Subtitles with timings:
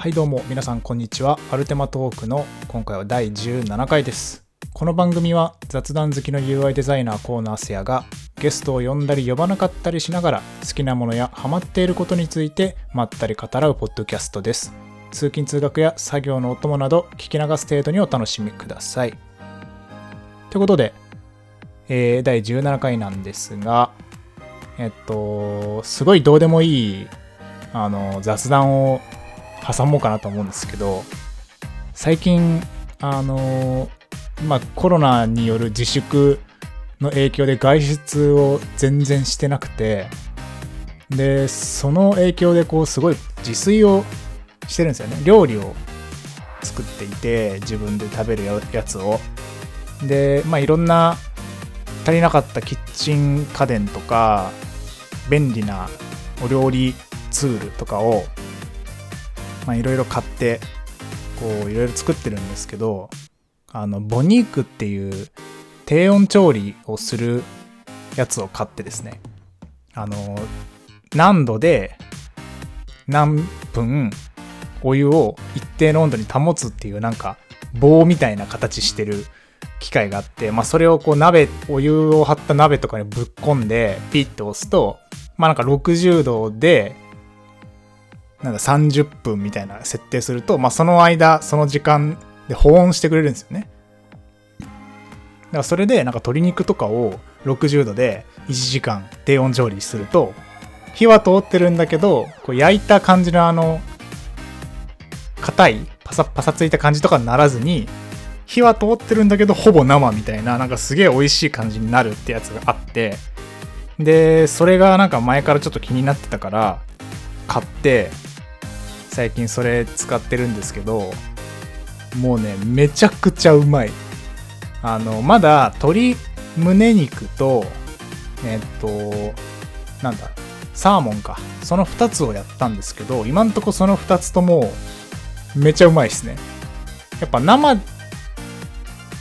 [0.00, 1.40] はいどうも皆さんこんにちは。
[1.50, 4.44] アルテマトークの今回は第17回です。
[4.72, 8.04] この番組は雑談好きの UI デザイナーコーナーセアが
[8.40, 14.72] ゲストを呼んだり呼ばなかったりしながら好きなものやハマっていることについてまったり語らうポッドキャストです。
[15.10, 19.10] 通勤通学や作業のお供など聞き流す程度にお楽しみください。
[19.10, 19.18] とい
[20.58, 20.94] うことで、
[21.88, 23.90] えー、第17回なんですが
[24.78, 27.06] えっとすごいどうでもいい
[27.72, 29.00] あの雑談を
[29.66, 31.04] 挟もうかなと思うんですけど
[31.94, 32.62] 最近
[33.00, 33.88] あの
[34.46, 36.38] まあコロナによる自粛
[37.00, 40.06] の影響で外出を全然してなくて
[41.10, 44.04] でその影響でこうすごい自炊を
[44.66, 45.16] してるんですよね。
[45.24, 45.74] 料理を
[46.62, 49.18] 作っていて自分で食べるやつを。
[50.06, 51.16] でまあいろんな
[52.04, 54.50] 足りなかったキッチン家電とか
[55.30, 55.88] 便利な
[56.44, 56.94] お料理
[57.30, 58.24] ツールとかを
[59.68, 60.60] まあいろいろ買って
[61.38, 63.10] こういろいろ作ってるんですけど
[63.70, 65.28] あのボニークっていう
[65.84, 67.42] 低温調理をする
[68.16, 69.20] やつを買ってですね
[69.92, 70.38] あの
[71.14, 71.98] 何度で
[73.08, 73.36] 何
[73.74, 74.10] 分
[74.82, 77.36] お湯を一定の温度に保つっていうなんか
[77.78, 79.26] 棒みたいな形してる
[79.80, 84.98] 機械があって、まあ、それをこう鍋お湯を張った鍋とかにぶっ込んでピッと押すと
[85.36, 86.96] まあなんか60度で
[88.42, 93.68] なんか30分みたいな設定すると、まあ、その間、その時間で保温してくれるんですよね。
[94.60, 94.70] だか
[95.58, 100.34] らそれで、なんか鶏肉とかを60度で1時間低温調理すると、
[100.94, 103.80] 火は通ってるんだけど、こう焼いた感じのあの、
[105.40, 107.88] 硬い、パサパサついた感じとかにならずに、
[108.46, 113.16] 火は通ってるんだけど、ほぼ生みたいな、なんかすげえ美味しい感じになるってやつがあって、
[113.98, 116.80] で、それがなんか前からちょっと気になってたから、
[117.46, 118.10] 買って、
[119.10, 121.12] 最近それ使ってるんですけど
[122.20, 123.90] もうねめちゃくちゃうまい。
[124.80, 126.16] あのまだ鶏
[126.56, 127.64] 胸肉と
[128.44, 128.88] えっと
[130.02, 130.30] なんだ
[130.72, 131.38] サーモンか。
[131.62, 134.72] その2つをやったんですけど今んとこその2つとも
[135.54, 136.36] めちゃうまいですね。
[137.20, 137.76] やっぱ生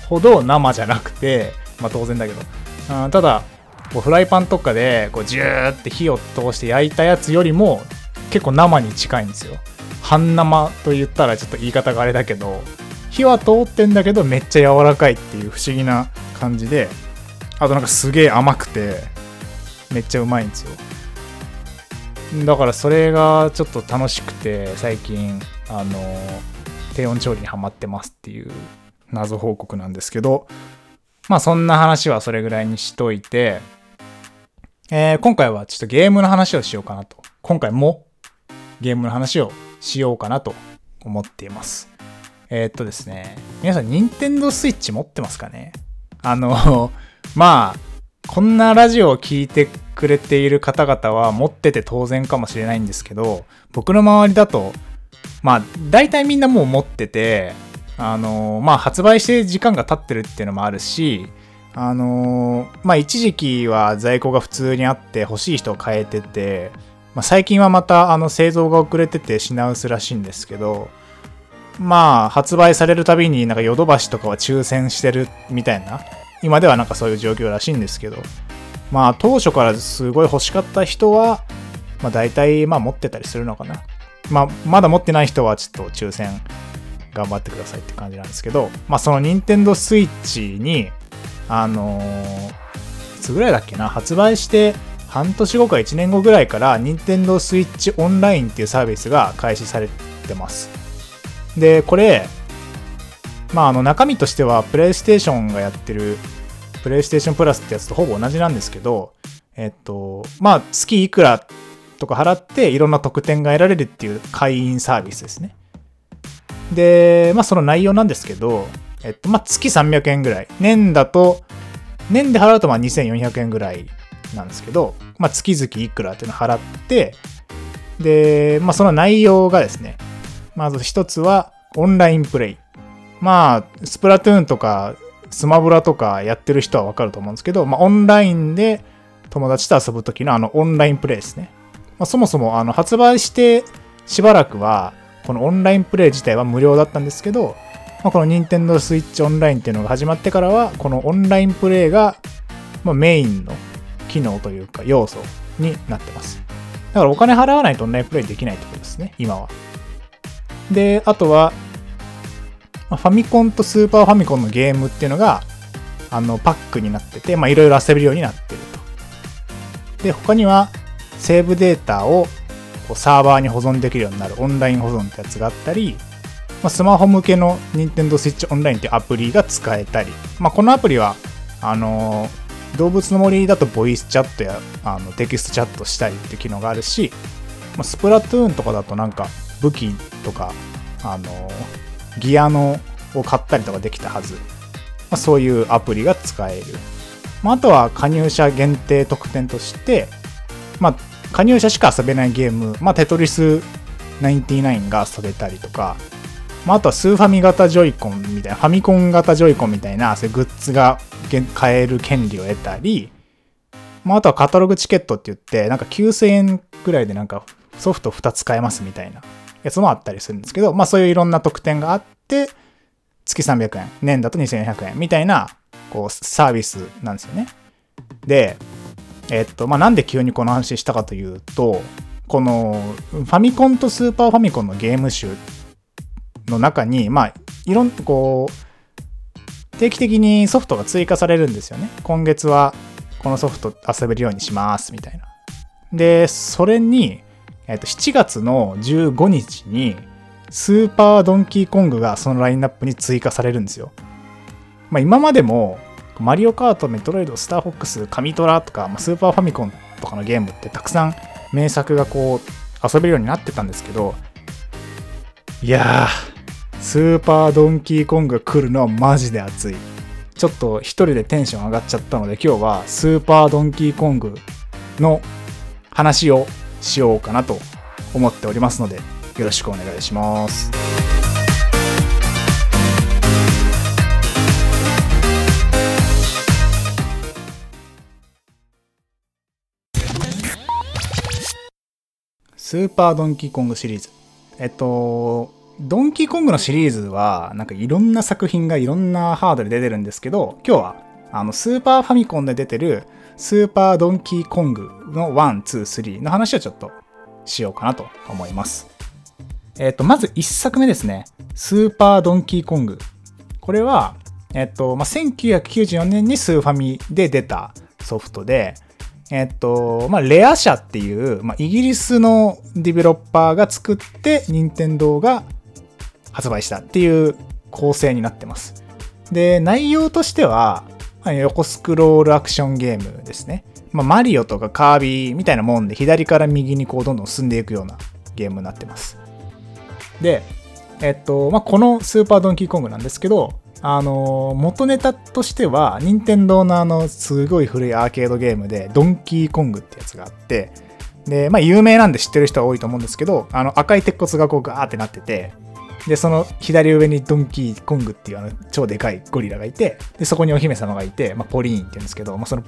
[0.07, 2.41] ほど生じゃなくてまあ当然だけど。
[2.89, 3.43] あただ
[3.91, 7.81] こうフライパンとかでこうジューって火を通して焼いたやつよりも
[8.29, 9.55] 結構生に近いんですよ。
[10.01, 12.61] 半生と言ったらちょっと言い方があれだけど
[13.09, 16.09] 火は通ってんだけどめっちゃ柔らかいっていう不思議な
[16.39, 16.87] 感じで
[17.59, 18.99] あとなんかすげえ甘くて
[19.91, 20.71] めっちゃうまいんですよ。
[22.45, 25.99] だからそれがちょっと楽しくて最近あの
[26.93, 28.51] 低温調理にはまってますっていう
[29.11, 30.47] 謎報告なんですけど
[31.29, 33.61] まあそんな話はそれぐらいにしといて
[34.89, 37.17] えー、今回はちょっとゲームの話をしようかなと。
[37.41, 38.05] 今回も
[38.79, 39.51] ゲームの話を
[39.87, 40.53] しようかなと
[41.03, 41.89] 思っています。
[42.49, 45.71] えー、っとですね、皆さん、ニンテンドースイッチ持ってますかね？
[46.21, 46.91] あの、
[47.35, 47.79] まあ、
[48.27, 54.73] こんなラジオを聴いてくれている方々は持ってて当然かもしれないんですけど、僕の周りだと、
[55.41, 57.53] まあ、大体みんなもう持ってて、
[57.97, 61.27] あの、まあ、発売して時間が経ってるっていうのもあるし、
[61.73, 66.71] あの、まあ、一時期は在庫が普通にあって欲しい人を変えてて、
[67.15, 70.89] まあ、最近はまたあの製造が遅れてて品薄らしいんですけど、
[71.79, 76.01] まあ、発売されるたびになんかヨドバシとかは抽選してるみたいな、
[76.43, 78.17] 今ではなんかそういう状況らしいんですけど、
[78.91, 81.43] まあ、当初からすごい欲しかった人は、
[82.01, 83.83] まあ、大体、まあ、持ってたりするのかな。
[84.29, 86.29] まあ、まだ持ってない人はちょっと抽選
[87.13, 90.91] 頑張ってくださいって感じなんですけど、まあ、その任天堂 switch に、
[91.49, 92.51] あのー、い
[93.21, 94.75] つぐらいだっけな、発売して
[95.07, 99.89] 半年後か1年後ぐらいから Nintendo Switch Online っていうサービスが開始され
[100.27, 100.69] てます。
[101.57, 102.27] で、これ、
[103.53, 106.17] まああの中身としては PlayStation がやってる
[106.83, 109.13] PlayStation Plus ってやつとほぼ同じなんですけど、
[109.55, 111.45] えっと、まあ月いくら
[111.97, 115.55] とか払っていろんな特典が得られるっていう会員サービスですね。
[116.73, 118.67] で、まあその内容なんですけど、
[119.03, 120.47] えっと、まあ月300円ぐらい。
[120.59, 121.41] 年だと、
[122.11, 123.87] 年で払うとまあ2400円ぐらい
[124.35, 127.13] なんですけど、まあ、月々いくらっていうのを払って、
[127.99, 129.97] で、まあ、その内容がですね、
[130.55, 132.57] まず一つはオンラインプレイ。
[133.19, 134.95] まあ、スプラトゥーンとか
[135.29, 138.83] スマブラとかやってる人はわかると思うんですけど、まあ、オンラインで
[139.29, 141.49] 友達と遊ぶ時のあのオンラインプレイですね。
[141.99, 143.63] まあ、そもそもあの発売して
[144.05, 144.93] しばらくは、
[145.25, 147.55] このオンラインプレイ自体は無料だったんですけど、
[148.03, 152.15] まあ、この Nintendo Switch オンラインっていうのが始まってからは、このオンラインプレイが、
[152.83, 153.53] まあ、メインの
[154.17, 155.19] 機能というか要素
[155.59, 156.41] になってます。
[156.93, 159.49] だからお金払わないとオンラインプレイできないってことですね、今は。
[160.71, 161.53] で、あとは、
[162.89, 165.43] ファミコンとスーパーファミコンのゲームっていうのが、
[166.09, 168.59] あの、パックになってて、まあ、いろいろ遊べるようになってる
[169.97, 170.03] と。
[170.03, 170.69] で、他には、
[171.19, 172.27] セーブデータを
[172.87, 175.95] こうサーバーに保存できるようになるオンライン保存ってやつがあったり、
[176.63, 181.15] まあ、スマホ向けの Nintendo Switch Online っていうアプリが使えたり、まあ、このアプリは、
[181.61, 182.46] あのー、
[182.77, 187.11] 動物の森だとボイスチャットやあのテキストチャットしたりって機能があるし、
[187.75, 189.27] まあ、スプラトゥーンとかだとなんか
[189.61, 189.91] 武器
[190.23, 190.53] とか、
[191.03, 191.51] あの、
[192.19, 192.79] ギアの
[193.15, 194.39] を買ったりとかできたはず、ま
[195.11, 196.65] あ、そういうアプリが使える、
[197.41, 200.07] まあ、あとは加入者限定特典として
[200.79, 200.95] まあ、
[201.31, 203.61] 加入者しか遊べないゲーム、まあ、テトリス
[204.21, 205.95] 99が遊べたりとか、
[206.65, 210.99] まあ、あとはスーファミ型ジョイコンみたいな、ファミコン型ジョイコンみたいな、そういうグッズが
[211.53, 213.09] 買える権利を得たり、
[214.03, 217.43] まあ、あとはカタログチケットって言って、なんか9000円くらいでなんか
[217.77, 219.21] ソフト2つ買えますみたいな
[219.63, 222.49] やつもあったりするんですけど、まあそういういろんな特典があって、
[223.25, 225.49] 月300円、年だと2400円みたいな、
[225.91, 227.47] こう、サービスなんですよね。
[228.25, 228.57] で、
[229.29, 231.81] えっと、まあ、なんで急にこの話したかというと、
[232.27, 232.81] この
[233.11, 235.29] ファミコンとスーパーファミコンのゲーム集
[236.47, 237.33] の中に、まあ、
[237.65, 238.66] いろんな、こう、
[239.77, 241.89] 定期的にソフトが追加されるんですよね。
[242.03, 242.73] 今月は
[243.19, 245.25] このソフト遊べるようにしますみたいな。
[245.93, 247.21] で、それに、
[247.67, 249.95] えっと、7月の15日に、
[250.49, 253.91] スーパードンキーコングがそのラインナップに追加されるんですよ。
[254.89, 255.77] まあ今までも、
[256.19, 261.15] マリオカート、メトロイド、スターフォックス、カミトラとかま、スーパーファミコンとかのゲームってたくさん
[261.53, 264.15] 名作がこう遊べるようになってたんですけど、
[265.61, 266.36] いやー、
[266.79, 269.75] スーパードンキーコングが来るのはマジで熱い。
[270.35, 274.35] ちょっと一人でテンション上がっちゃったので今日はスーパードンキーコング
[274.99, 275.19] の
[275.89, 276.45] 話を
[276.79, 277.57] しようかなと
[278.13, 279.01] 思っておりますのでよ
[279.45, 280.71] ろしくお願いします。
[292.55, 294.09] スーパードンキーコングシリーズ。
[294.59, 300.95] えっと、ドンキーコングのシリーズは、なんかいろんな作品がいろんなハードで出てるんですけど、今日は、
[301.31, 303.03] あの、スーパーファミコンで出てる、
[303.35, 306.91] スーパードンキーコングの1、2、3の話をちょっと
[307.45, 308.87] しようかなと思います。
[309.77, 311.25] えっと、まず1作目ですね。
[311.53, 312.97] スーパードンキーコング。
[313.61, 314.15] これは、
[314.55, 318.73] えっと、まあ、1994年にスーファミで出たソフトで、
[319.29, 325.43] えっと、まあ、レア社っていう、まあ、イギリスのディベロッパーが作って、任天堂が
[326.31, 327.35] 発売したっていう
[327.71, 328.83] 構成になってます。
[329.31, 330.83] で、内容としては、
[331.25, 333.65] 横スクロールアクションゲームですね。
[333.91, 337.97] まあ、マリオとかカービィみたいなもんで、左から右にこうどんどん進んでいくような
[338.35, 339.17] ゲームになってます。
[340.21, 340.43] で、
[341.01, 350.71] えっと、まあ、このスーパードンキーコングなんですけど、あの元ネタとしては任天堂のあのすごい古いアーケードゲームでドンキーコングってやつがあって
[351.25, 355.53] でまあ有名なんで知ってる人は多いと思うんですけどあの赤い鉄骨がこうガーってなってて
[356.07, 362.63] でその左上にドンキーコングっていうあの超でかいゴリラがいてでそこにお姫様がいて、まあ、ポリーンって言うんですけど、まあ、その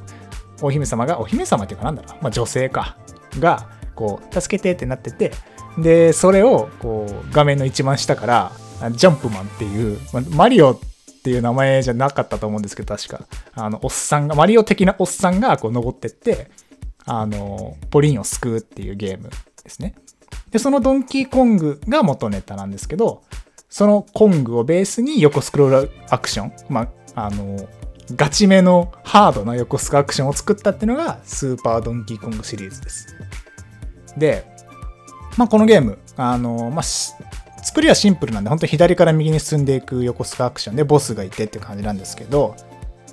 [0.62, 2.98] お姫様がお姫様っていうかなんだろう、まあ、女性か
[3.40, 5.32] がこう助けてってなってて
[5.78, 8.52] でそれをこう画面の一番下から
[8.92, 10.80] ジャンプマンっていう、まあ、マリオ
[11.20, 13.28] っていう名前じゃなかったと思うんですけど、確か。
[13.54, 16.50] あの、おっさんが、マリオ的なおっさんがこう登ってって、
[17.06, 19.30] あの、ポリーンを救うっていうゲーム
[19.64, 19.96] ですね。
[20.52, 23.24] で、そのドンキーコングが元ネタなんですけど、
[23.70, 27.68] そのコングをベースに横スクロールアクション、まあ、の、
[28.16, 33.16] ガチめのハードな横スクアクションを作ったっていうのがスーパードンキーコングシリーズです。
[34.18, 34.46] で、
[35.38, 42.56] まあ、このゲーム、あの、まあ、作りはシンプルなんで、本当に左から右に進んでいく横スカアクションでボスがいてっていう感じなんですけど、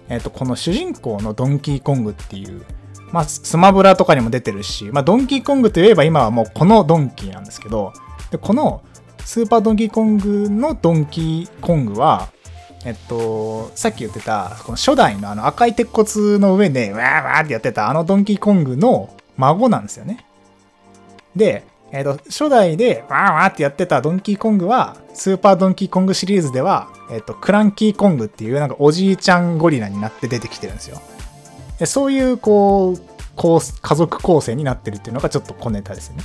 [0.08, 2.64] えっ、と、この主人公のドンキーコングっていう、
[3.12, 7.92] まあ、スマブラとかにも出てるし、まあ、ドンキーコングといえば今はもうこのドンキーなんですけど、
[8.30, 8.82] でこの
[9.24, 12.28] スーパードンキーコングのドンキーコングは、
[12.84, 20.26] えっと、さっき言ってた、この初代のあの赤い鉄骨の上で、わーわーってやってたあのドンキーコングの孫なんですよね。
[21.34, 31.00] で、えっ、と、初代でワーワーってやってたドンキーコングは、スーパードンキーコングシリーズでは、えっ、と、クランキーコングっていうなんかおじいちゃんゴリラになって出てきてるんですよ。
[31.84, 33.00] そういう、こう、
[33.34, 36.18] こう家族構成になってるっていうのがちょっと小ネタですね。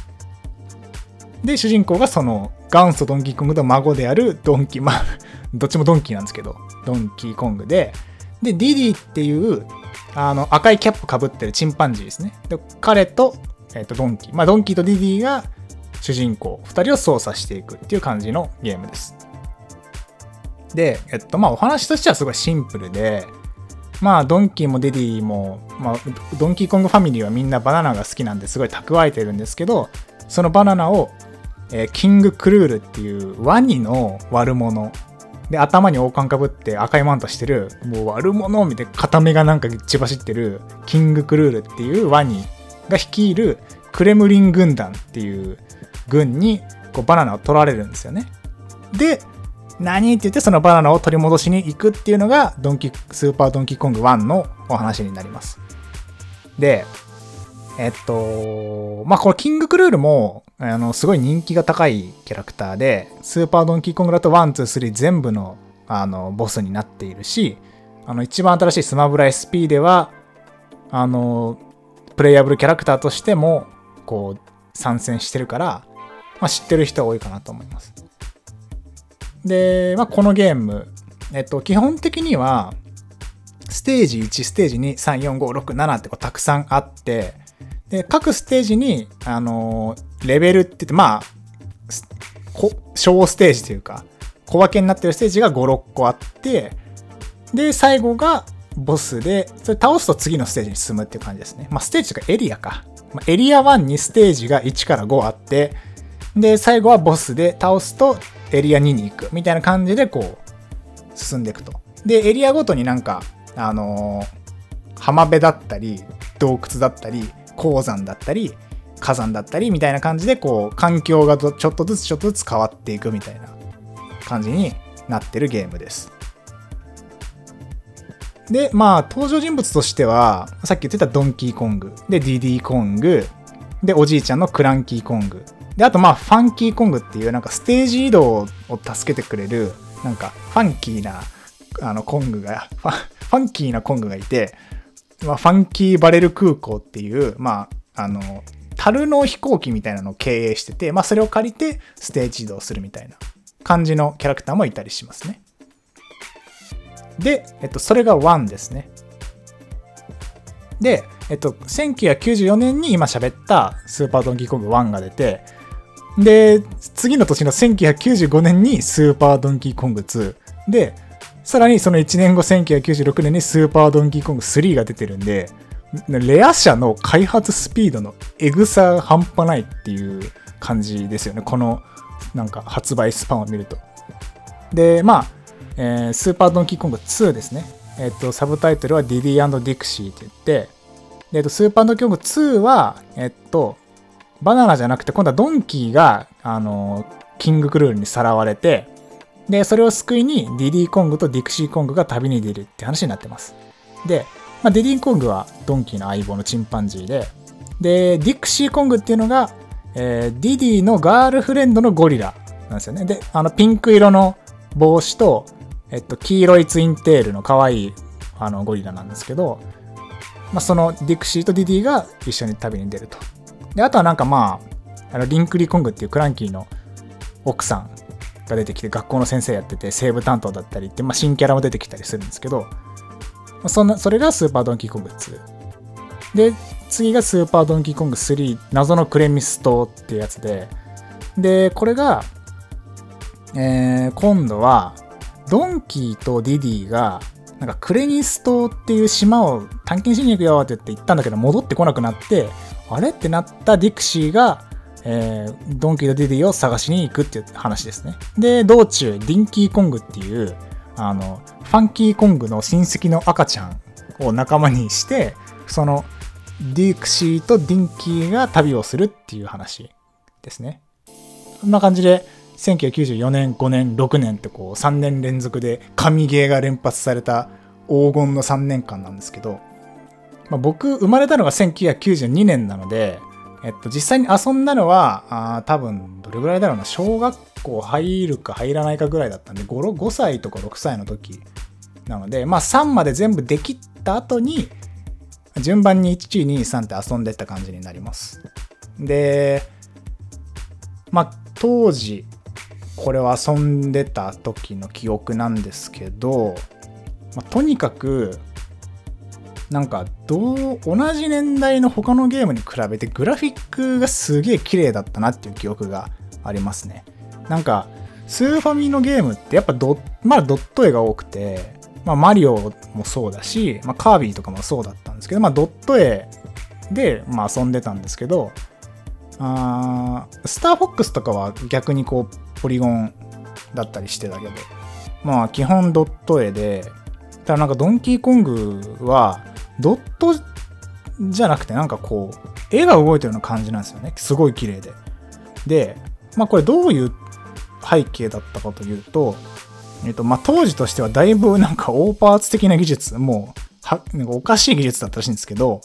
[1.43, 5.03] で、主人公がその元祖ドンキーコングの孫であるドンキー、まあ、
[5.53, 6.55] どっちもドンキーなんですけど、
[6.86, 7.91] ドンキーコングで、
[8.41, 9.65] で、ディディっていう、
[10.15, 12.34] あの、赤いキャップかぶってるチンパンジーですね。
[12.48, 13.36] で、彼と
[13.74, 14.36] えっ、ー、と、ドンキー。
[14.36, 15.43] まあ、ドンキーとディディが、
[16.01, 19.15] 主人公2人を操作していくっていう感じのゲームです。
[20.74, 23.27] で、えっと、まあお話としてはすごいシンプルで、
[24.01, 25.96] まあドンキーもデディも、まあ
[26.38, 29.89] ドンキーコングファミリーはみんなバナナが好きなんですごい蓄えてるんですけど、
[30.27, 31.12] そのバナナを、
[31.72, 34.91] えー、キングクルールっていうワニの悪者
[35.51, 42.46] で、頭に王冠かぶって赤いマントしてる、もう悪者みたいな片目がなんか血走ってる、キングクルールっていうワニ
[42.89, 43.58] が率いる
[43.91, 45.58] クレムリン軍団っていう
[46.08, 46.62] 軍に
[46.93, 48.31] こうバナナを取られるんですよね。
[48.93, 49.22] で、
[49.82, 55.60] 何って言ってそのバナナを取り戻しに行くっていうのがドンキスーパードンキーコング1のお話になります。
[56.60, 56.86] で、
[57.80, 65.58] えっと、まあ、このキングクルールも、あの、すごい人気が高いキャラクターで、スーパードンキーコングだと1、2、3全部の、
[65.88, 67.58] あの、ボスになっているし、
[68.06, 70.12] あの、一番新しいスマブラ SP では、
[70.92, 71.58] あの、
[72.16, 73.66] プレイヤブルキャラクターとしても、
[74.06, 75.84] こう、参戦してるから、
[76.40, 78.00] まあ、知ってる人は多いかなと思います。
[79.45, 80.88] で、まあ、このゲーム、
[81.33, 82.74] えっと、基本的には、
[83.69, 87.33] ステージ1、ステージ2、3、4、5、6、7ってこうたくさんあって、
[87.89, 91.21] で、各ステージに、あのー、レベルって言って、まあ、
[92.95, 94.03] 小ステージというか、
[94.45, 96.74] 小分けになってるステージが5、6個あって、
[97.53, 98.45] で、最後が
[98.75, 101.67] ボスで、それ倒すと次のステージに進むっていう感じですね。
[101.71, 102.83] まあ、ステージとかエリアか。
[103.13, 105.75] まあ、エリア1にステージが1から5あって、
[106.36, 108.18] で、最後はボスで倒すと
[108.52, 111.74] エリア2に行くみたいな感じでこう進んでいくと。
[112.06, 113.22] で、エリアごとになんか、
[113.56, 116.04] あのー、浜辺だったり、
[116.40, 118.56] 洞窟だったり、鉱山だったり、
[119.00, 123.50] 火山だったりみたいな感じでこう環境がちょっとずつちょっとずつ変わっていくみたいな
[124.26, 124.74] 感じに
[125.10, 126.12] なってるゲームです。
[128.50, 133.26] で、まあ登場人物としてはさっき言ってたドンキーコング、でディディーコング、
[133.84, 135.44] でおじいちゃんのクランキーコング、
[135.75, 139.74] で、あとまあ、ファンキーコングっていうなんかステージ移動を助けてくれる、
[140.04, 141.22] なんかファンキーな
[141.82, 144.56] あのコングが、ファファンキーなコングがいて、
[145.25, 148.44] まあ、ファンキーバレル空港っていう、まあ、あの、
[148.75, 153.16] 樽の飛行機みたいなのを経営してて、まあ、それを借りてステージ移動するみたいな
[153.63, 155.42] 感じのキャラクターもいたりしますね。
[157.20, 158.90] で、えっと、それが1ですね。
[160.80, 165.42] で、えっと、1994年に今喋ったスーパードンキーコング1が出て、
[166.18, 166.62] で、
[166.96, 170.36] 次の年の1995年にスーパードンキーコング2。
[170.68, 170.94] で、
[171.44, 175.50] さらにその1年後1996年にスーパードンキーコング3が出てるんで、
[176.08, 180.22] レア社の開発スピードのエグさ半端ないっていう
[180.60, 181.41] 感じですよね。
[181.41, 181.82] この
[182.34, 183.77] なんか発売スパンを見ると。
[184.74, 185.25] で、まあ、
[185.77, 187.65] えー、スーパードンキーコング2ですね。
[188.00, 190.70] えっ、ー、と、サブタイトルはディディディクシーって言って、
[191.32, 193.77] で、えっと、スーパードンキーコング2は、えっと、
[194.41, 197.05] バナナじゃなくて、今度はドンキーが、あの、
[197.38, 198.88] キングクルールにさらわれて、
[199.50, 203.55] で、それを救いにディディコングとディクシーコングが旅に出るって話になってます。
[204.07, 204.25] で、
[204.63, 207.27] まあ、ディディコングはドンキーの相棒のチンパンジーで、
[207.79, 209.50] で、ディクシーコングっていうのが、
[209.95, 212.33] えー、ディディのガールフレンドのゴリラ
[212.69, 213.05] なんですよね。
[213.05, 214.38] で、あの、ピンク色の
[214.75, 215.45] 帽子と、
[215.89, 217.93] えっと、黄色いツインテールの可愛い
[218.39, 219.60] あのゴリラなんですけど、
[220.53, 223.17] まあ、そのディクシーとディディが一緒に旅に出ると。
[223.75, 224.60] で、あとはなんかま
[225.12, 226.68] あ、あのリンクリコングっていうクランキーの
[227.46, 227.90] 奥さん
[228.48, 232.68] が出てきて学校の先生やっててセーブ担当だったりって、まあ、新キャラも出てきたりするんですけど、
[233.68, 235.40] そんなそれがスーパードンキーコング2。
[236.36, 236.54] で、
[236.90, 240.68] 次がスーパードンキーコング3、謎のクレミス島っていうやつで、
[241.38, 242.24] で、これが、
[243.56, 244.96] えー、今度は、
[245.50, 247.20] ドンキーとディディが、
[247.60, 252.50] なんかクレミス島っていう島を探検しに行くよって言って行ったんだけど戻ってこなくなって、
[252.95, 253.10] あれ？
[253.10, 254.65] ってなったディクシーが、
[255.03, 258.15] えー、ドンキーとディディを探しに行くっていう話ですね。
[258.38, 260.55] で、道中、ディンキーコングっていう、
[260.95, 263.81] あの、ファンキーコングの親戚の赤ちゃん
[264.19, 265.36] を仲間にして、
[265.67, 266.05] その、
[266.74, 269.89] ディクシーとディンキーが旅をするっていう話
[270.43, 270.81] ですね。
[271.62, 272.25] こんな感じで、
[272.57, 277.50] 1994年、5年、6年ってこう3年連続で神ゲーが連発された
[277.88, 279.60] 黄金の3年間なんですけど、
[280.51, 283.20] まあ、僕生まれたのが1992年なので、
[283.63, 291.39] えっと、実際に遊んだのは、あ多分、どれぐらいだろうな、小学校入るか入らないかぐらいだったんで、5, 5歳とか6歳の時
[292.05, 294.67] なので、まあ3まで全部できた後に、
[295.62, 298.43] 順番に1、2、3って遊んでった感じになります。
[299.00, 299.63] で、
[301.12, 302.25] まあ当時、
[302.98, 306.55] これを遊んでた時の記憶なんですけど、
[307.38, 308.38] まあ、とにかく
[309.72, 316.10] なんかどう同じ年代の他のゲームに比べてグラフィックがすげえ綺麗だったなっていう記憶が
[316.44, 317.06] ありますね。
[317.48, 317.88] なんか
[318.28, 321.74] スーファミのゲームってやっぱド,、まあ、ドット絵が多くて、
[322.06, 326.30] まあ、マリオもそうだし、まあ、カービィとかもそうだったんですけど、まあ、ドット絵
[326.92, 328.51] で、まあ、遊んでたんですけど
[329.40, 333.13] あスターフォックスとかは逆にこうポリゴン
[333.74, 334.51] だったりしてたけど
[335.24, 336.84] まあ基本ドット絵で
[337.46, 339.44] ただなんかドンキーコングは
[339.82, 340.36] ドット
[341.20, 344.14] じゃなくてなんかこう絵が動いてるような感じなんですよね。
[344.16, 344.92] すごい綺麗で。
[345.68, 345.98] で
[346.38, 347.12] まあこれどういう
[347.88, 349.36] 背景だったかというと、
[350.06, 355.82] えっとまあ、当時としてはだいぶなんかオーパーツ的な技術もうはなんかおかしい技術だったらしいんですけど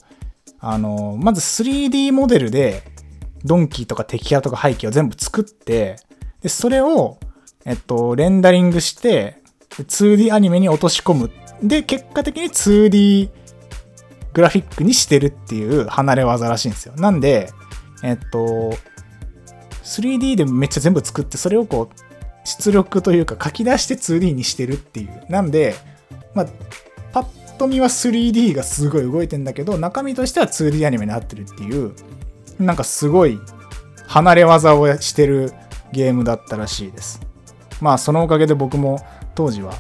[0.60, 2.82] あのまず 3D モデルで
[3.44, 5.96] ドンキーとか敵キャラとか背景を全部作って
[6.42, 7.18] でそれを
[7.64, 11.30] えっとレンダリングして 2D アニメに落とし込む。
[11.62, 13.30] で結果的に 2D
[14.36, 16.92] グラフィックにしてるっていう離れ技らしいんですよ。
[16.96, 17.50] なんで
[18.02, 18.76] えっと
[19.82, 22.00] 3D でめっちゃ全部作ってそれをこう
[22.44, 25.24] 出力というか書き出して 2D にしてるっていう。
[25.30, 25.74] なんで
[26.34, 26.46] まあ
[27.14, 31.94] パッと見は 3D がすごい動いてんだけど中身としては 2D アニメになってるっていう。
[32.58, 33.38] なんかすごい
[34.06, 35.52] 離れ技をしてる
[35.92, 37.22] ゲームだったらしいです。
[37.80, 39.00] まあそのおかげで僕も
[39.34, 39.72] 当時は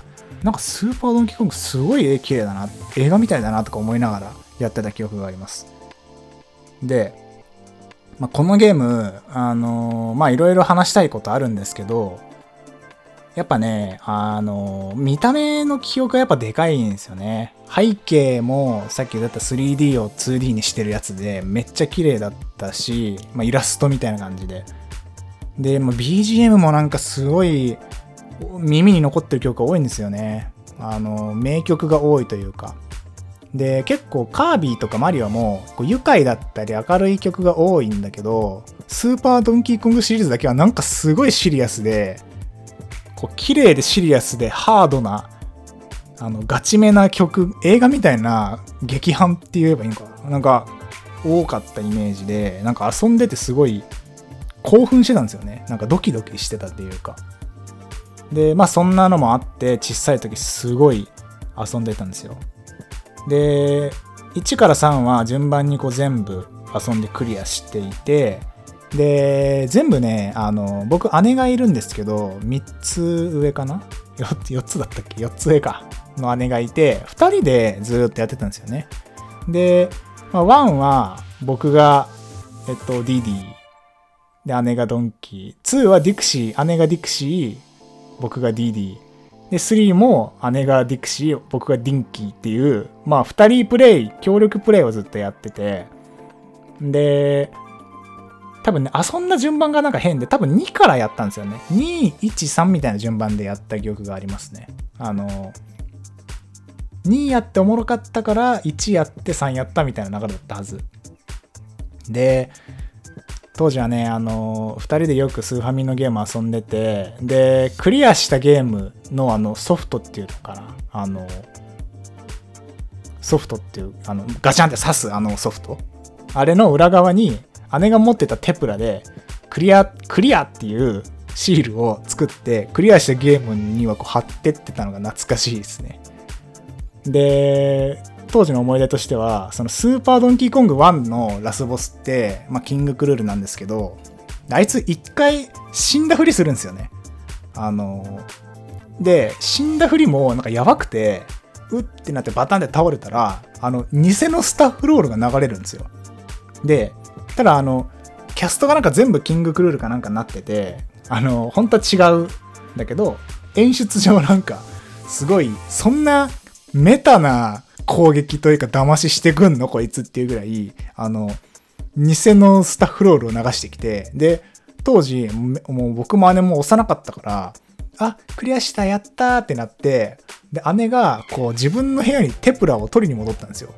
[0.42, 5.66] なんかスーパードンキーコングすごい絵綺麗だな映画みたいだなとか思いながらやってた記憶があります
[6.82, 7.26] で
[8.18, 12.18] まあ、このゲーム、あのー、まいろいろ話したいことあるんですけど、
[13.34, 17.54] やっぱね、あのー、見た目の記憶がやっぱでかいんですよね。
[17.68, 24.64] 背景もさっき言った 3D を 2D にしてるやつでめっちゃ綺麗だったし、まあ、イラストみたいな感じで。
[25.58, 27.76] で、まあ、BGM もなんかすごい
[28.58, 30.52] 耳に残ってる曲が多いんですよね。
[30.78, 32.74] あのー、名曲が多いというか。
[33.54, 42.20] で結構カービィとかマリオもこう愉快だったり明るい曲が多いんだけどスーパードンキーコングシリーズだけはなんかすごいシリアスで
[43.14, 45.30] こう綺麗でシリアスでハードな
[46.18, 50.30] あのガチめな曲映画みたいな劇伴って言えばいいのかな。
[50.30, 50.66] なんか
[51.24, 53.82] 多かったイメージでなんか遊んでてすごい
[54.62, 55.64] 興奮してたんですよね。
[55.68, 57.16] なんかドキドキしてたっていうか。
[58.32, 61.08] でまあそんなのもあって小さい時すごい
[61.56, 62.36] 遊んでたんですよ。
[63.28, 63.90] で
[64.34, 68.40] 1から3は順番にこう全部遊んでクリアしていて
[68.90, 73.82] で全部ねあの僕姉がいるんですけど3つ上かな
[74.16, 75.84] ？4, 4つだったっけ？4つ上か。
[76.16, 78.88] の姉がいて2人でずっとやってたんですよね。
[79.48, 79.90] で、
[80.32, 82.08] まあ、1は僕が
[82.68, 83.44] えっとディディ。
[84.46, 85.82] で姉がドンキー。
[85.82, 86.64] 2はディクシー。
[86.64, 87.56] 姉がディクシー。
[88.20, 89.05] 僕がディディ。
[89.50, 95.86] で、3も姉がディクシー、僕がディンキーっていう、まあ、2人プレイ、協力プレイをずっとやってて、
[96.80, 97.50] で、
[98.64, 101.56] 多分ね、遊んだ順番がなんか変で、多分2からやったんですよね。
[101.70, 102.20] 2、1、
[102.62, 104.66] 3みたいな順番でやった記憶がありますね。
[104.98, 105.52] あの、
[107.04, 110.80] 2やっておもろかったから、1やって3やったみたいな流れだったはず。
[112.08, 112.50] で、
[113.56, 121.26] 当時はね、あの、2人でよくスーファミのゲーム遊んでて、で、クリアしたゲームのあのソフトっていうのかな、あの、
[123.22, 125.78] ソフトっていう、あの、ガチャンって刺すあのソフト。
[126.34, 127.38] あれの裏側に、
[127.80, 129.02] 姉が持ってたテプラで、
[129.48, 131.02] クリア、クリアっていう
[131.34, 135.98] シールを作って、クリアしたゲームにはこう貼ってってたのが懐かしいですね。
[137.04, 143.96] で、当時の思い出としては、そのスーパードンキーコング1のラスボスって、まあ、キングクルールなんですけど、
[144.50, 146.90] あいつ一回死んだふりするんですよね。
[147.54, 148.20] あの、
[149.00, 151.22] で、死んだふりもなんかやばくて、
[151.70, 155.86] うってなってバタンで倒れたら、あの、偽のスタッフロールが流れるんですよ。
[156.64, 156.92] で、
[157.36, 157.90] ただあの、
[158.34, 162.28] キャストがなんか全部キングクルールかなんかになってて、あの、本当は違うん
[162.76, 163.16] だけど、
[163.56, 164.58] 演出上なんか、
[165.08, 166.28] すごい、そんな
[166.72, 171.30] メタな攻撃というか騙ししてくんのこいつっていうぐらい、あの、
[171.96, 174.42] 偽のスタッフロールを流してきて、で、
[174.84, 175.28] 当時、
[175.68, 177.52] もう僕も姉も幼かったから、
[177.98, 180.18] あ、クリアした、やったーってなって、
[180.52, 183.74] で、姉が、こう、自分の部屋にテプラを取りに戻ったんですよ。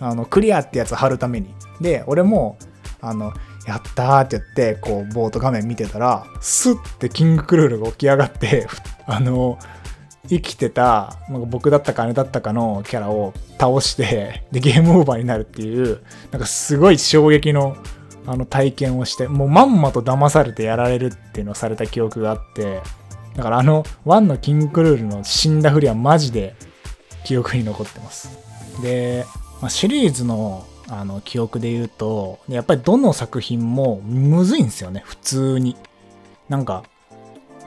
[0.00, 1.54] あの、クリアってやつ貼るために。
[1.80, 2.56] で、俺も、
[3.00, 3.32] あの、
[3.66, 8.66] やったーって言って、こう、ボート画面見てたら、スッてキングクルールが起き上がって、
[9.06, 9.58] あの、
[10.28, 17.76] 生きてた、僕だったか姉だったかのキャラを倒してでゲームオーバーになるっていうなんかすごい衝撃の
[18.24, 22.80] あの体験をしてもうまんまと騙されてやられるっていうのをされた記憶があって
[23.34, 26.54] だからあのワンのキングクルールの死んだふりはマジで
[27.24, 28.38] 記憶に残ってます。
[28.80, 29.24] で
[29.60, 35.76] まあ、シリーズのあの記憶で言うとやっぱりどの作品もむずいんですよね普通に。
[36.48, 36.82] なんか、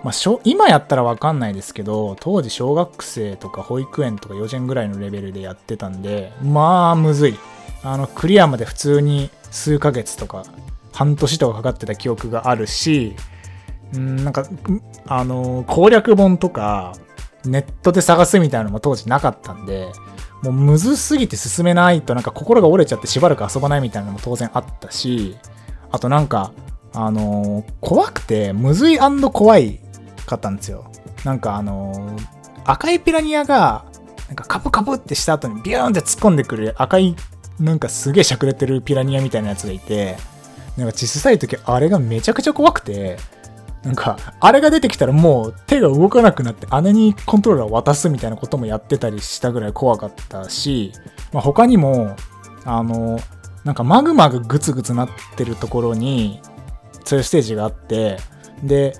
[0.05, 7.39] まあ、今やったらわかんないですけど当時小学生とか保育園とか幼稚園ぐらいのレベルでやってたんでまあむずい。
[7.81, 10.43] あのクリアまで普通に数ヶ月とか
[10.91, 13.15] 半年とかかかってた記憶があるし
[13.93, 14.45] うんなんか
[15.07, 16.93] あの攻略本とか
[17.43, 19.91] ネットで探すみたいなのも当時なかったんで
[20.43, 25.35] もうむずすぎて進めないとなんか心が折れちゃってしばらく遊ばないみたいなのも当然あったし
[25.91, 26.53] あとなんか
[26.93, 29.79] あのー、怖くてむずい怖い
[30.25, 30.91] かったんですよ。
[31.23, 32.15] なんかあの、
[32.65, 33.85] 赤いピラニアが
[34.27, 37.15] なんかカブカブってした後にビューンって突っ込んでくる赤い
[37.59, 40.17] なんかすげえしゃくれてるピラニアみたいなやつがいて
[40.77, 43.17] なんか小さい時あれがめちゃくちゃ怖くて
[43.85, 50.91] なんか、あれが出てきたらもう手が動かなくなって姉にコントローラーを渡すみたいなこともやってたりしたぐらい怖かったし、
[51.31, 52.15] まあ、他にも、
[52.63, 53.19] あの、
[53.63, 56.41] なんかマグマがグツグツなってるところに、
[57.03, 58.17] そういうステージがあって、
[58.63, 58.95] で、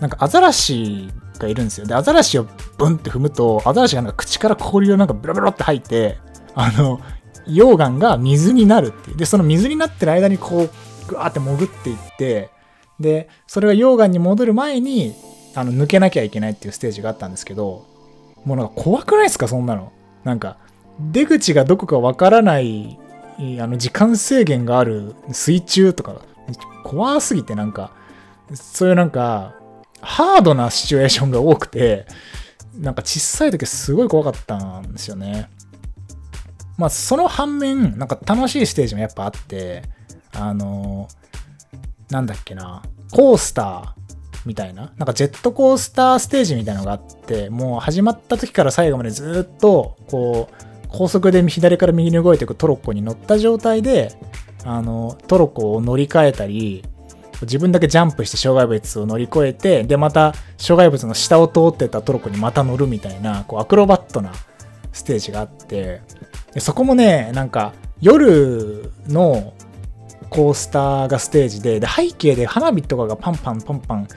[0.00, 1.86] なんかアザラシがいるんですよ。
[1.86, 2.46] で、アザラシを
[2.78, 6.18] ブンって踏むと、アザラシがなんか口から氷をなんかブラブラって吐いて、
[6.54, 7.00] あの、
[7.46, 9.16] 溶岩が水になるっていう。
[9.16, 10.70] で、その水になってる間にこう、
[11.08, 12.50] ぐわーって潜っていって、
[12.98, 15.14] で、それが溶岩に戻る前に、
[15.54, 17.86] あの、抜けなきゃいけないっていうステージがあったんですけど、
[18.44, 19.92] もうなんか怖くないですかそんなの。
[20.24, 20.58] なんか、
[20.98, 22.98] 出口がどこかわからない、
[23.38, 26.20] あの、時間制限がある水中とか、
[26.84, 27.92] 怖すぎてなんか、
[28.54, 29.54] そういうなんか、
[30.06, 32.06] ハードなシチュエーションが多くて、
[32.78, 35.50] なんか小さい時すごい怖かったんですよね。
[36.78, 39.82] まあ、その反面、なんか楽しいステージもやっぱあって、
[40.32, 41.08] あの
[42.10, 44.06] なんだっけな、コースター
[44.44, 54.12] みたいな、なんかジェットコースターステージみたいなのがあって、もう始まった時から最後までずっと、こう、高速で左から右に動いていくトロッコに乗った状態で、
[54.64, 56.84] あの、トロッコを乗り換えたり、
[57.42, 64.32] 自分だけジャンプして障害物を乗り越えて、で、また障害物の下を通ってたトロッコにまた乗るみたいな、こう、アクロバットな
[64.92, 66.00] ステージがあって、
[66.54, 69.54] でそこもね、なんか、夜の
[70.28, 74.08] コースターがステージでで背景で花火とかがパンパンパンパン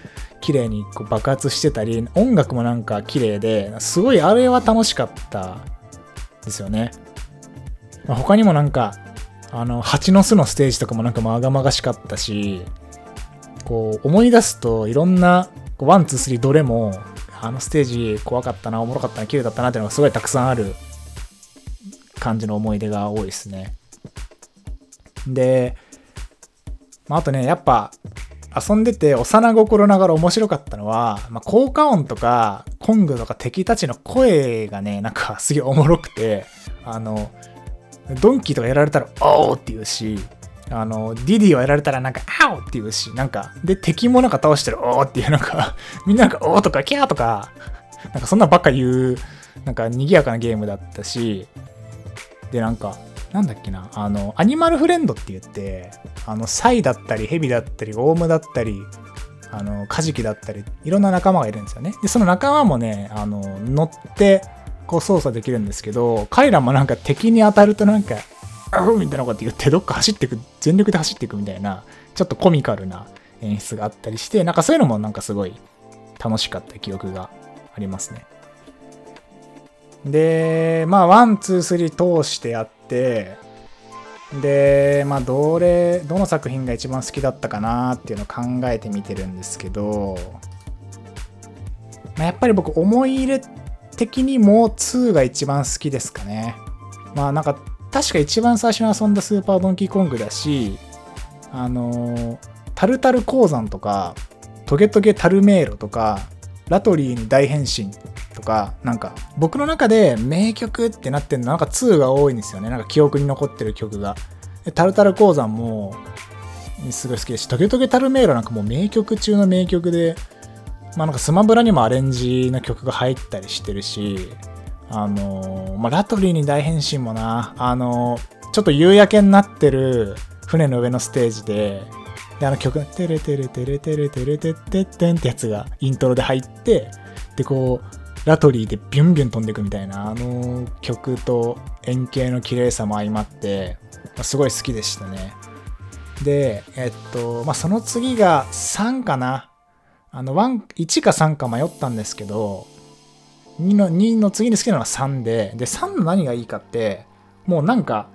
[0.42, 5.58] 綺麗にこう爆発してたり音楽もなんか綺麗ですごいあれは楽しかった
[6.44, 6.92] ですよね、
[8.06, 8.94] まあ、他にもなんか
[9.52, 12.66] あの蜂の巣のステージとかもなんかまがまがしかったし
[13.70, 15.48] こう思い出すといろんな
[15.78, 16.92] one two three どれも
[17.40, 20.74] あのステージ怖かったなおもろかったな綺麗だったなっていうのがすごいたくさんある
[22.20, 23.76] 感じの思い出が多いですね。
[25.28, 25.78] で
[27.08, 27.92] まあ、あとね、やっぱ
[28.56, 36.46] 遊んでて幼心ながら面白かったのは、まあ、効果音とかコングとか敵たちの声がね、なんかすげえおもろくて、
[36.86, 37.32] あの、
[38.22, 40.18] ドンキーとかやられたら、おーって言うし、
[40.72, 47.50] あの、ディディをやられたらなんか、アオって言うし、なんか、で、敵もなんか倒してる、おーっていう、なんか、 みんななんか、おーとか、キャーとか、
[48.14, 49.18] なんかそんなばっか言う、
[49.66, 51.48] なんか賑やかなゲームだったし、
[52.52, 52.96] で、なんか、
[53.32, 55.92] なんだっけな、あの、アニマルフレンドって言って、
[56.26, 58.82] あの、サイだったり、ヘビだったり、オウムだったり、
[59.52, 61.94] あの、カジキだったり、いろんな仲間がいるんですよね。
[62.02, 64.42] で、その仲間もね、あの、乗って、
[64.88, 68.16] こう操作できるんですけど、彼らもなんか敵に当たるとなんか、
[68.80, 71.84] あうみたいなこと言ってどっか走っていく、全力で走っていくみたいな、
[72.16, 73.08] ちょっとコミカルな
[73.42, 75.56] 演出があったりして、なんかそういうのもなんかすごい
[76.20, 77.30] 楽しかった記憶が
[77.76, 78.26] ありますね。
[80.06, 83.38] で、まあ、ワン、ツー、スリー通してやって、
[84.42, 90.18] で、まあ、どれ、どの作品が一番好きだったかなっていうのを考えてみてるんですけど、
[92.16, 93.42] まあ、やっぱり僕、思い入れ
[93.98, 96.56] 的にも2が一番好きですかね。
[97.16, 97.58] まあ、なんか、
[97.92, 100.78] 確か一番最初に遊んだスーパードンキーコングだし、
[101.52, 102.40] あの
[102.76, 104.16] タルタル鉱山とか、
[104.66, 106.20] トゲトゲタルメーロとか、
[106.68, 107.92] ラトリーに大変身
[108.36, 112.70] とか、なんか僕の中で名曲ってなってるのなんか2が多いんですよね。
[112.70, 114.16] なんか記憶に残ってる曲が。
[114.76, 115.96] タルタル鉱山も
[116.92, 120.16] すごい好きですし、トゲトゲタルメイロなんかもう名曲中の名曲で、
[120.96, 124.30] まあなんかスマブラにもアレンジの曲が入ったりしてるし、
[124.90, 130.16] あのー、まあラトリーに大変身もな、あのー、ちょっと夕焼けになってる
[130.48, 131.84] 船の上のステージで、
[132.40, 136.90] で、あの曲、テレテレテレテレテレテテテンってやつがイントロで入って、
[137.36, 143.78] で、こう、ラトリーでビュンビュン飛んでいくみたいな、あの曲と円形の綺麗さも相まって、
[144.22, 145.34] すごい好きでしたね。
[146.24, 149.52] で、えっと、まあ、その次が3かな。
[150.12, 152.68] あの、1か3か迷ったんですけど、
[153.60, 157.06] 2の、2の次に好きなのは3で、で、3の何がいいかって、
[157.46, 158.08] もうなんか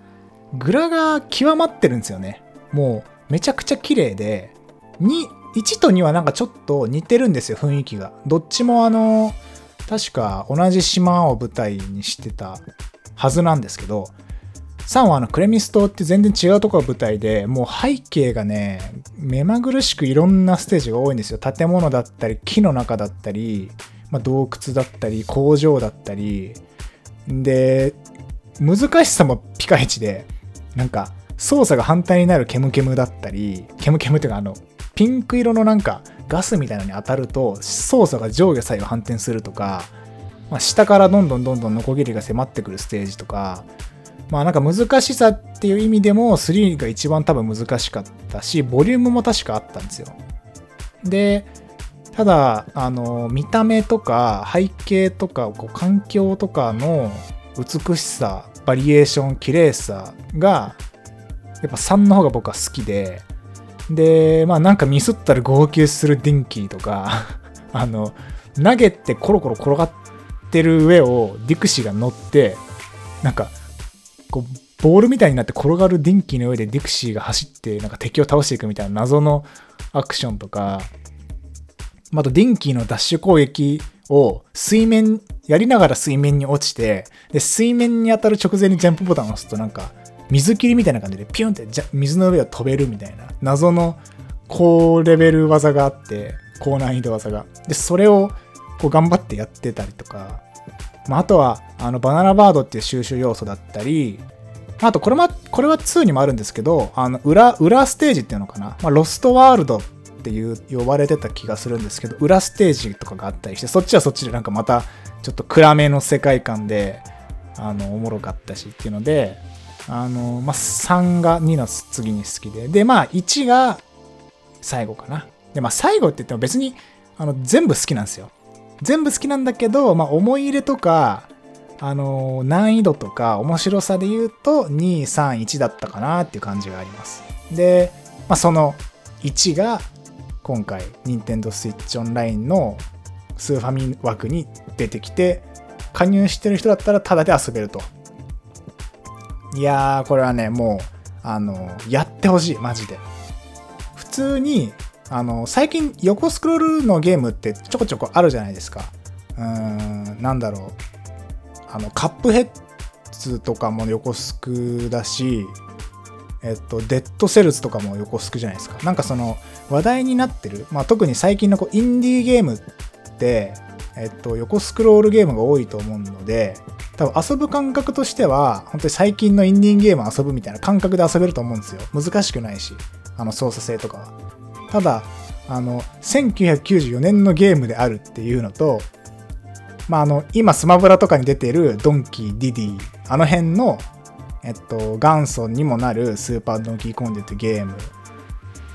[0.55, 2.43] グラが極まってるんですよね。
[2.73, 4.55] もうめちゃくちゃ綺麗で。
[5.01, 8.13] 2 1と2はなんかちょっと似てるんですよ雰囲気が。
[8.27, 9.33] どっちもあの
[9.89, 12.59] 確か同じ島を舞台にしてた
[13.15, 14.09] はずなんですけど
[14.87, 18.81] 3はあのクレミス島って全然違うとこが舞台でもう背景がね
[19.17, 21.39] 目まぐるしくいろんなステージが多いんですよ。
[21.39, 23.71] 建物だったり木の中だったり、
[24.15, 26.55] まあ、洞窟だったり工場だったり
[27.27, 27.95] で
[28.61, 30.25] 難しさもピカイチで
[30.77, 34.55] なんか操作が反対になるケムケムだったりケムケムっていうかあの
[34.95, 39.83] ピンク色のなんかガスみたいなのに当たると操作が上下左右反転するとか、
[40.49, 43.65] まあ、下からどんどんどんどんノコギリが迫ってくるステージとか
[44.31, 50.07] まあなんか難しさっていう意味でも3が一番多分難しかったしボリュームも確かあったんですよ。
[51.03, 51.45] で
[52.15, 57.11] ただあの見た目とか背景とかこう環境とかの
[57.59, 60.77] 美しさバリエーション綺麗さが
[61.63, 63.21] やっぱ3の方が僕は好きで
[63.91, 67.27] でまあなんかミスったら号泣するディンキーとか
[67.73, 68.13] あの
[68.63, 69.91] 投げてコロコロ転がっ
[70.51, 72.57] てる上をディクシーが乗って
[73.25, 73.49] なんか
[74.31, 79.45] こうボールみたいになって転がるディンキーの上でディクシーが走ってなんか敵を倒していくみたいな謎の
[79.93, 80.81] アクションとか
[82.21, 89.93] あとディンキーのダッシュ攻撃を水面やりながら水面に落ちてで水面に当たる直前にジャンプボタンを押すとなんか
[90.31, 93.99] 水切りみたいな感じでピュンって水の上を飛べるみたいな謎の
[94.49, 97.47] 高レベル技があって高難易度技が。
[97.67, 98.31] でそれを
[98.81, 100.43] こう頑張ってやってたりとか、
[101.09, 104.19] まあ、あとはあのバナナバードっていう収集要素だったり
[104.81, 109.81] あとこれもこれは2にもあるんですけどあの裏裏ステージっていうのかな、まあ、ロストワールドっ
[110.25, 114.83] っていう呼ばれてた気がするんですけど裏ステージとかがあったりしてそっちはそっちでなんかまた
[115.23, 117.03] ちょっと暗めの世界観で
[117.59, 119.37] あのおもろかったしっていうので
[119.87, 122.69] あの、まあ、3が2の次に好きで。
[122.69, 123.79] でまあ1が
[124.63, 125.27] 最後かな。
[125.53, 126.75] でまあ最後って言っても別に
[127.19, 128.31] あの全部好きなんですよ。
[128.81, 131.29] 全部好きなんだけど、まあ、思い入れとか
[131.81, 137.23] あの難易度とか面白さで言うと231だったかなっていう感じがあります。
[137.53, 137.93] で、
[138.29, 138.75] まあ、その
[139.23, 139.81] 1が
[140.45, 142.79] 今回 Nintendo Switch Online の
[143.37, 145.43] スーファミ枠に出てきて
[145.93, 147.81] 加入してる人だったらタダで遊べると。
[149.57, 152.99] いやーこれはねもうあのやってほしいマジで。
[153.97, 154.73] 普通に
[155.11, 158.85] あの最近横スクロールのゲームってちょこちょこあるじゃないですか。
[159.37, 160.73] うーんなんだろう。
[161.73, 162.49] あのカップヘッ
[163.11, 165.47] ズとかも横スクだし
[166.45, 168.77] えっと、 Dead Cells とかも横スクじゃないですか。
[168.85, 169.39] なんかその
[169.71, 172.61] 話題になってる、まあ、特に最近のこうインディーゲームっ
[173.19, 173.55] て、
[173.97, 176.57] えっと、横スクロールゲームが多いと思うので、
[176.97, 181.81] 多分遊ぶ感覚としては、本当に最近のインディーゲーム遊ぶみたいな感覚で遊べると思うんですよ。
[181.95, 182.75] 難しくないし、
[183.17, 184.13] あの操作性とかは。
[184.71, 185.03] ただ、
[185.49, 188.81] あの、1994年のゲームであるっていうのと、
[189.89, 192.79] まあ、あの、今スマブラとかに出てるドンキー、ディディ、
[193.09, 193.79] あの辺の
[194.45, 197.75] えっと、元祖にもなるスーパードンキーコングってゲーム。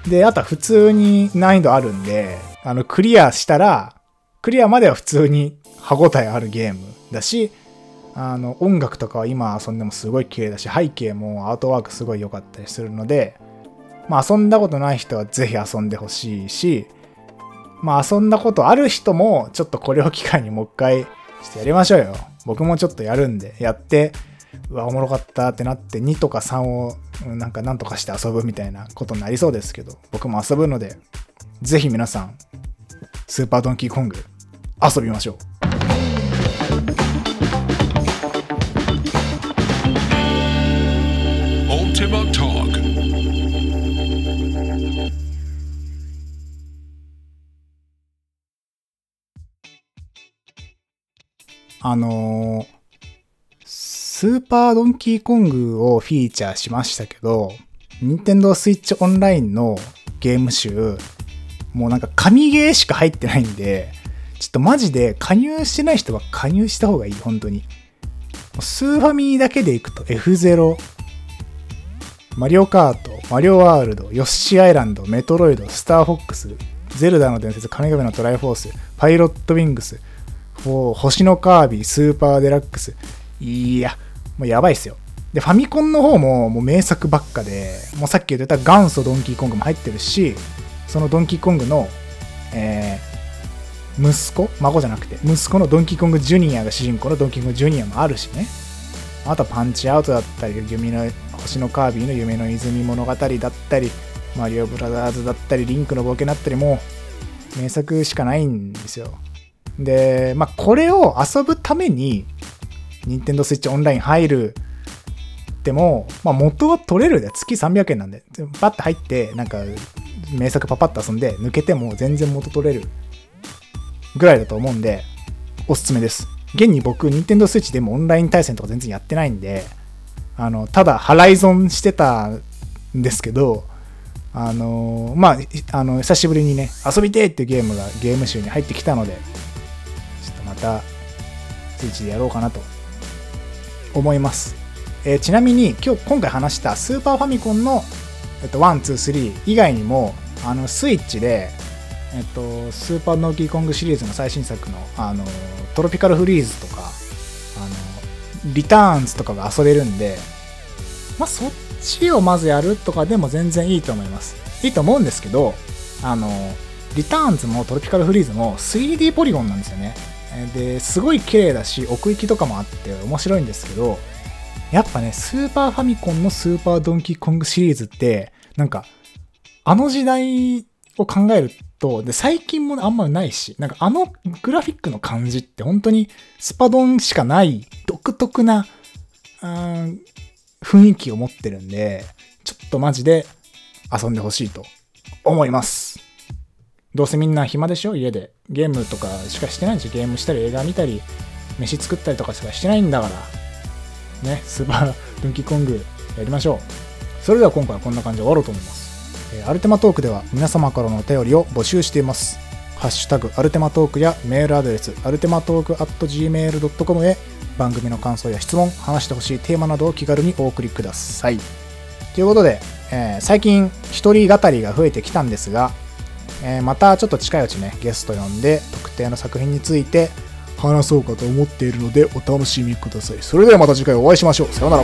[0.09, 3.95] で、あとは普通に難易度あるんで、あの、クリアしたら、
[4.41, 6.79] クリアまでは普通に歯応えあるゲーム
[7.11, 7.51] だし、
[8.15, 13.35] あの、音楽とかは今遊んでもすごい綺麗だし、背景もアートワークすごい良かったりするので、
[14.07, 16.87] まあ遊んだことない人はぜひ遊んでほしいし、
[17.83, 21.09] まあ遊んだことある人もちょっとこれを機会にもう一回ちょ
[21.49, 22.15] っとやりましょうよ。
[22.45, 24.11] 僕もちょっとやるんで、やって、
[24.69, 30.97] うわ、おもろかったってなって、2とか3をなんかなんとかして遊ぶみたいなことになりそうですけど、僕も遊ぶので、
[31.61, 32.37] ぜひ皆さん、
[33.27, 34.23] スーパードンキーコング、
[34.81, 35.37] 遊びましょう。
[51.81, 52.78] あのー
[54.19, 57.53] スーパードンキーコングをフィーチャーしましたけど、
[58.01, 59.77] 任天堂 switch オンラインの
[60.19, 60.97] ゲーム集、
[61.73, 63.93] もうなんか神ゲーしか入ってないんで、
[64.37, 67.63] ちょっとマジで加入してない人は加入した方がいい、本当に。
[68.59, 70.75] スーファミだけでいくと F0、
[72.35, 76.53] マリオカート、マリオワールド、ヨッシーアイランド、メトロイド、スターフォックス、
[76.89, 80.01] ゼルダの伝説、神々のトライフォース、パイロットウィングス、
[80.65, 82.93] 星のカービィ、スーパーデラックス。
[83.39, 83.97] いや、
[84.39, 84.95] もうやばいっすよ。
[85.33, 90.33] で、ファミコンの方ももう名作ばっかで、もうさっき言ってた元祖ドンキーコングも入ってるし、
[90.87, 91.87] そのドンキーコングの、
[92.53, 98.47] えー、息子孫じゃなくて、息子のドンキーコングジュニアが主人公のドンキーコングジュニアもあるしね。
[99.25, 103.91] あとはパンチアウトだったり弓の星のカービィの夢の泉物語だったり
[104.35, 106.79] マリオブラザーズだったりリンクの冒険だったりも
[107.57, 109.17] う名作しかないんですよ
[109.77, 112.25] でまあこれを遊ぶために
[113.05, 114.55] 任天堂 switch オンライン入る
[115.51, 118.23] っても、まあ、元は取れるで月300円なんで。
[118.59, 119.59] パッて入ってなんか
[120.33, 122.87] 名作パパッと遊んで抜けても全然元取れる
[124.17, 125.03] ぐらいだと思うんで
[125.67, 126.27] おすすめです。
[126.55, 129.63] 現に僕、任天堂 switch でもオンライン対戦とか全然やってないんで、
[130.35, 132.41] あの、ただ、ハライゾンしてたん
[132.95, 133.65] ですけど、
[134.33, 135.37] あのま
[135.71, 139.13] あ、あの、久しぶりにね、遊びてーっていうゲームがゲーム集に入ってきたので、
[140.23, 140.81] ちょっとまた、
[141.77, 142.61] スイッチでやろうかなと
[143.93, 144.55] 思います。
[145.05, 147.83] えー、ちなみに、今日、今回話したスーパーファミコンの、
[148.43, 150.13] えっと、1、2、3以外にも、
[150.45, 151.49] あの、スイッチで、
[152.13, 155.23] えっと、スーパーノーキーコングシリーズの最新作の、あの、
[155.75, 156.81] トロピカルフリーズとか、
[157.57, 157.59] あ
[158.47, 160.17] の、リターンズとかが遊べるんで、
[161.17, 164.35] まあ、そっちをまずやるとかでも全然いいと思います。
[164.65, 165.53] いいと思うんですけど、
[166.03, 166.29] あの、
[166.95, 169.93] リターンズもトロピカルフリーズも 3D ポリゴンなんですよね。
[170.53, 173.97] で、すごい綺麗だし、奥行きとかもあって面白いんですけど、
[174.71, 178.85] やっぱね、スーパーファミコンのスーパードンキーコングシリーズって、なんか、
[179.63, 180.65] あの時代
[180.97, 188.65] を考えると、で、最近もあんまないし、なんかあのグラフィックの感じって本当にスパドンしかない独特な、
[189.41, 192.05] 雰囲気を持ってるんで、
[192.43, 193.25] ちょっとマジで
[193.91, 194.65] 遊んでほしいと
[195.23, 196.08] 思います。
[196.95, 197.95] どうせみんな暇でしょ？
[197.95, 198.31] 家で。
[198.49, 199.91] ゲームとかしかしてないんですよ。
[199.93, 201.01] ゲームしたり映画見たり、
[201.59, 203.09] 飯作ったりとかしかしてないんだか
[204.23, 204.29] ら。
[204.29, 205.83] ね、スーパー ドンキーコング
[206.17, 207.23] やりましょう。
[207.23, 208.89] それでは今回はこんな感じで終わろうと思います。
[209.45, 212.39] アルテマトークでは皆様からのお便りを募集しています。
[212.77, 217.17] ハッシュタグアルテマトークやメールアドレスアルテマトーク at gmail.com へ
[217.57, 221.37] 番組の感想や質問、話してほしいテーマなどを気軽にお送りください。
[222.15, 222.59] ということで、
[222.91, 225.71] えー、最近一人語りが増えてきたんですが、
[226.43, 230.09] えー、またちょっと近いうちね、ゲスト呼んで特定の作品について
[230.57, 233.17] 話そうかと思っているのでお楽しみください。
[233.21, 234.47] それではまた次回お会いしましょう。
[234.53, 234.83] さようなら。